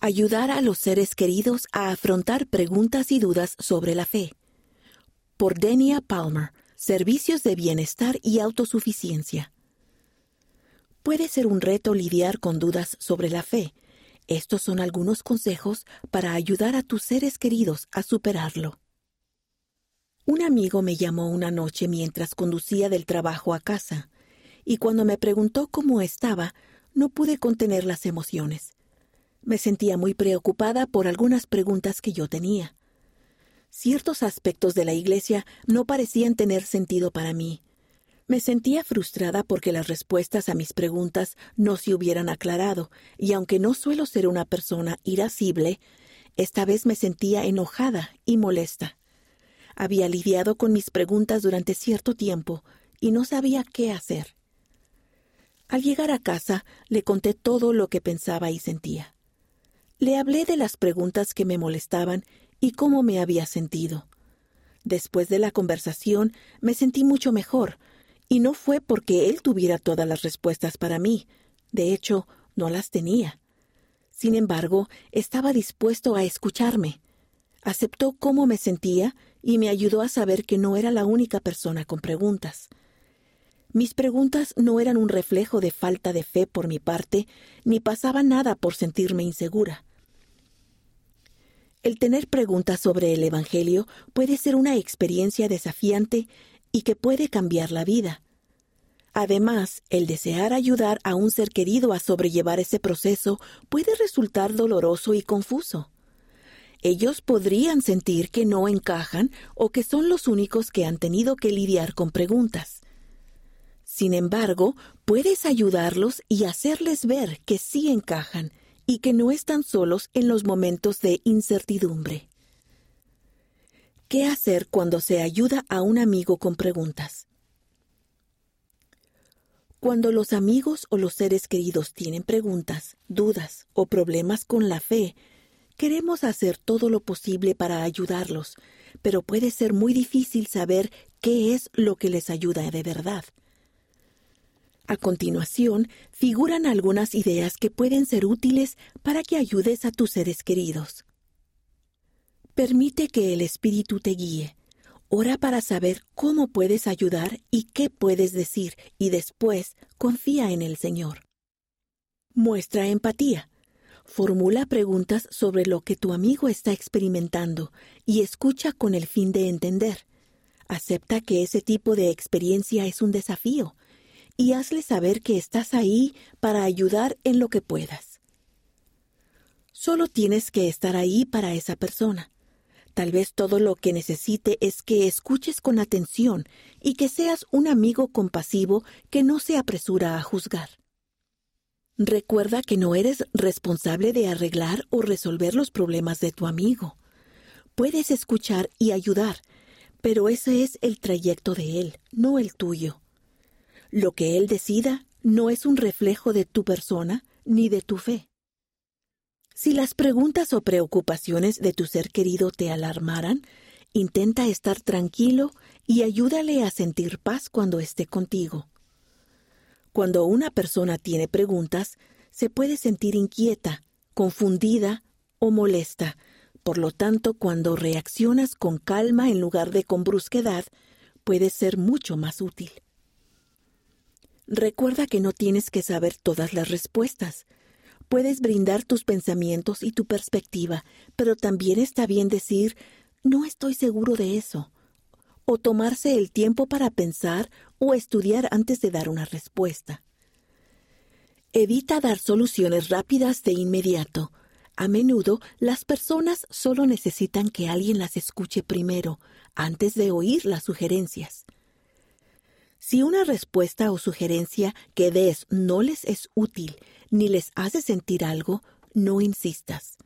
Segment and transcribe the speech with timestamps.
[0.00, 4.32] Ayudar a los seres queridos a afrontar preguntas y dudas sobre la fe.
[5.36, 9.52] Por Denia Palmer, Servicios de Bienestar y Autosuficiencia.
[11.02, 13.74] Puede ser un reto lidiar con dudas sobre la fe.
[14.28, 18.78] Estos son algunos consejos para ayudar a tus seres queridos a superarlo.
[20.26, 24.10] Un amigo me llamó una noche mientras conducía del trabajo a casa,
[24.64, 26.54] y cuando me preguntó cómo estaba,
[26.94, 28.77] no pude contener las emociones.
[29.42, 32.74] Me sentía muy preocupada por algunas preguntas que yo tenía.
[33.70, 37.62] Ciertos aspectos de la Iglesia no parecían tener sentido para mí.
[38.26, 43.58] Me sentía frustrada porque las respuestas a mis preguntas no se hubieran aclarado, y aunque
[43.58, 45.80] no suelo ser una persona irascible,
[46.36, 48.98] esta vez me sentía enojada y molesta.
[49.74, 52.64] Había lidiado con mis preguntas durante cierto tiempo
[53.00, 54.36] y no sabía qué hacer.
[55.68, 59.14] Al llegar a casa le conté todo lo que pensaba y sentía.
[60.00, 62.24] Le hablé de las preguntas que me molestaban
[62.60, 64.06] y cómo me había sentido.
[64.84, 67.78] Después de la conversación me sentí mucho mejor,
[68.28, 71.26] y no fue porque él tuviera todas las respuestas para mí.
[71.72, 73.40] De hecho, no las tenía.
[74.12, 77.00] Sin embargo, estaba dispuesto a escucharme.
[77.62, 81.84] Aceptó cómo me sentía y me ayudó a saber que no era la única persona
[81.84, 82.68] con preguntas.
[83.72, 87.26] Mis preguntas no eran un reflejo de falta de fe por mi parte,
[87.64, 89.84] ni pasaba nada por sentirme insegura.
[91.82, 96.26] El tener preguntas sobre el Evangelio puede ser una experiencia desafiante
[96.72, 98.22] y que puede cambiar la vida.
[99.14, 105.14] Además, el desear ayudar a un ser querido a sobrellevar ese proceso puede resultar doloroso
[105.14, 105.90] y confuso.
[106.82, 111.50] Ellos podrían sentir que no encajan o que son los únicos que han tenido que
[111.50, 112.80] lidiar con preguntas.
[113.84, 118.52] Sin embargo, puedes ayudarlos y hacerles ver que sí encajan
[118.90, 122.30] y que no están solos en los momentos de incertidumbre.
[124.08, 127.26] ¿Qué hacer cuando se ayuda a un amigo con preguntas?
[129.78, 135.14] Cuando los amigos o los seres queridos tienen preguntas, dudas o problemas con la fe,
[135.76, 138.54] queremos hacer todo lo posible para ayudarlos,
[139.02, 143.26] pero puede ser muy difícil saber qué es lo que les ayuda de verdad.
[144.90, 150.42] A continuación, figuran algunas ideas que pueden ser útiles para que ayudes a tus seres
[150.42, 151.04] queridos.
[152.54, 154.56] Permite que el Espíritu te guíe.
[155.10, 160.78] Ora para saber cómo puedes ayudar y qué puedes decir, y después confía en el
[160.78, 161.26] Señor.
[162.32, 163.50] Muestra empatía.
[164.06, 167.72] Formula preguntas sobre lo que tu amigo está experimentando
[168.06, 170.06] y escucha con el fin de entender.
[170.66, 173.74] Acepta que ese tipo de experiencia es un desafío
[174.38, 178.20] y hazle saber que estás ahí para ayudar en lo que puedas.
[179.72, 182.30] Solo tienes que estar ahí para esa persona.
[182.94, 186.44] Tal vez todo lo que necesite es que escuches con atención
[186.80, 190.70] y que seas un amigo compasivo que no se apresura a juzgar.
[191.96, 196.96] Recuerda que no eres responsable de arreglar o resolver los problemas de tu amigo.
[197.74, 199.42] Puedes escuchar y ayudar,
[200.00, 203.00] pero ese es el trayecto de él, no el tuyo.
[203.90, 208.28] Lo que Él decida no es un reflejo de tu persona ni de tu fe.
[209.54, 213.42] Si las preguntas o preocupaciones de tu ser querido te alarmaran,
[213.92, 215.50] intenta estar tranquilo
[215.86, 218.68] y ayúdale a sentir paz cuando esté contigo.
[219.92, 221.98] Cuando una persona tiene preguntas,
[222.30, 223.82] se puede sentir inquieta,
[224.14, 225.02] confundida
[225.38, 226.16] o molesta.
[226.62, 230.66] Por lo tanto, cuando reaccionas con calma en lugar de con brusquedad,
[231.24, 232.70] puede ser mucho más útil.
[234.50, 237.46] Recuerda que no tienes que saber todas las respuestas.
[238.08, 240.86] Puedes brindar tus pensamientos y tu perspectiva,
[241.16, 242.74] pero también está bien decir
[243.22, 244.72] no estoy seguro de eso,
[245.44, 250.02] o tomarse el tiempo para pensar o estudiar antes de dar una respuesta.
[251.52, 254.32] Evita dar soluciones rápidas de inmediato.
[254.76, 259.20] A menudo las personas solo necesitan que alguien las escuche primero,
[259.54, 261.44] antes de oír las sugerencias.
[262.78, 266.76] Si una respuesta o sugerencia que des no les es útil
[267.10, 268.62] ni les hace sentir algo,
[268.94, 269.96] no insistas.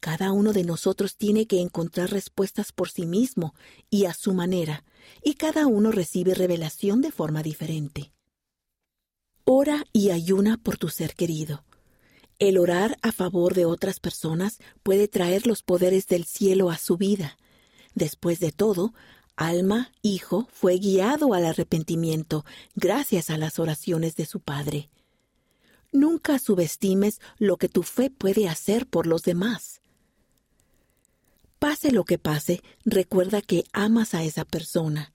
[0.00, 3.54] Cada uno de nosotros tiene que encontrar respuestas por sí mismo
[3.90, 4.84] y a su manera,
[5.22, 8.12] y cada uno recibe revelación de forma diferente.
[9.44, 11.64] Ora y ayuna por tu ser querido.
[12.38, 16.96] El orar a favor de otras personas puede traer los poderes del cielo a su
[16.96, 17.36] vida.
[17.94, 18.94] Después de todo,
[19.40, 22.44] Alma, hijo, fue guiado al arrepentimiento
[22.74, 24.90] gracias a las oraciones de su padre.
[25.92, 29.80] Nunca subestimes lo que tu fe puede hacer por los demás.
[31.58, 35.14] Pase lo que pase, recuerda que amas a esa persona.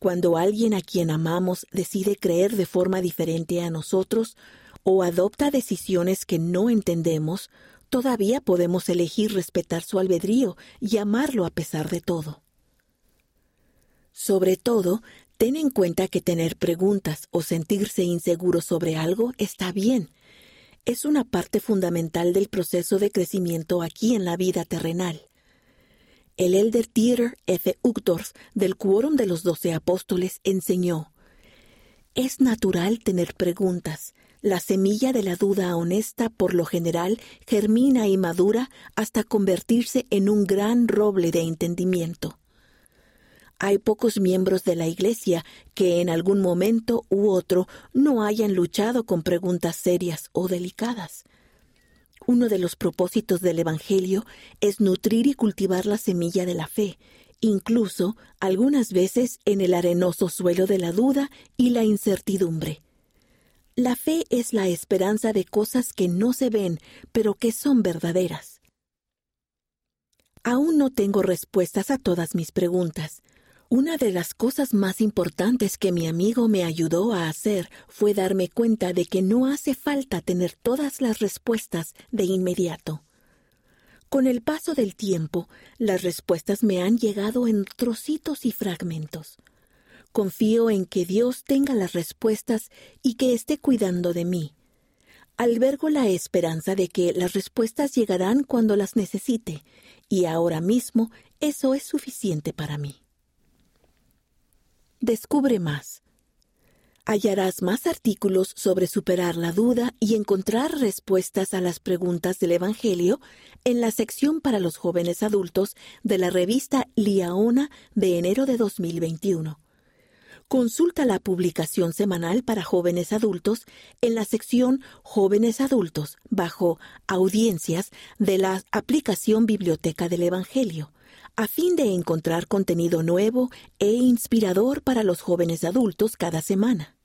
[0.00, 4.36] Cuando alguien a quien amamos decide creer de forma diferente a nosotros
[4.82, 7.48] o adopta decisiones que no entendemos,
[7.90, 12.41] todavía podemos elegir respetar su albedrío y amarlo a pesar de todo.
[14.12, 15.02] Sobre todo,
[15.36, 20.10] ten en cuenta que tener preguntas o sentirse inseguro sobre algo está bien.
[20.84, 25.28] Es una parte fundamental del proceso de crecimiento aquí en la vida terrenal.
[26.36, 27.78] El elder Dieter F.
[27.82, 31.12] Uchtdorf del Quórum de los Doce Apóstoles enseñó:
[32.14, 34.14] Es natural tener preguntas.
[34.40, 40.28] La semilla de la duda honesta por lo general germina y madura hasta convertirse en
[40.28, 42.40] un gran roble de entendimiento.
[43.64, 49.04] Hay pocos miembros de la Iglesia que en algún momento u otro no hayan luchado
[49.06, 51.22] con preguntas serias o delicadas.
[52.26, 54.26] Uno de los propósitos del Evangelio
[54.60, 56.98] es nutrir y cultivar la semilla de la fe,
[57.40, 62.82] incluso algunas veces en el arenoso suelo de la duda y la incertidumbre.
[63.76, 66.80] La fe es la esperanza de cosas que no se ven,
[67.12, 68.60] pero que son verdaderas.
[70.42, 73.22] Aún no tengo respuestas a todas mis preguntas,
[73.72, 78.50] una de las cosas más importantes que mi amigo me ayudó a hacer fue darme
[78.50, 83.02] cuenta de que no hace falta tener todas las respuestas de inmediato.
[84.10, 85.48] Con el paso del tiempo,
[85.78, 89.38] las respuestas me han llegado en trocitos y fragmentos.
[90.12, 92.68] Confío en que Dios tenga las respuestas
[93.02, 94.52] y que esté cuidando de mí.
[95.38, 99.64] Albergo la esperanza de que las respuestas llegarán cuando las necesite,
[100.10, 101.10] y ahora mismo
[101.40, 103.01] eso es suficiente para mí.
[105.02, 106.04] Descubre más.
[107.04, 113.20] Hallarás más artículos sobre superar la duda y encontrar respuestas a las preguntas del Evangelio
[113.64, 119.58] en la sección para los jóvenes adultos de la revista Liaona de enero de 2021.
[120.46, 123.64] Consulta la publicación semanal para jóvenes adultos
[124.02, 126.78] en la sección Jóvenes adultos bajo
[127.08, 127.90] Audiencias
[128.20, 130.92] de la aplicación Biblioteca del Evangelio
[131.36, 136.96] a fin de encontrar contenido nuevo e inspirador para los jóvenes adultos cada semana.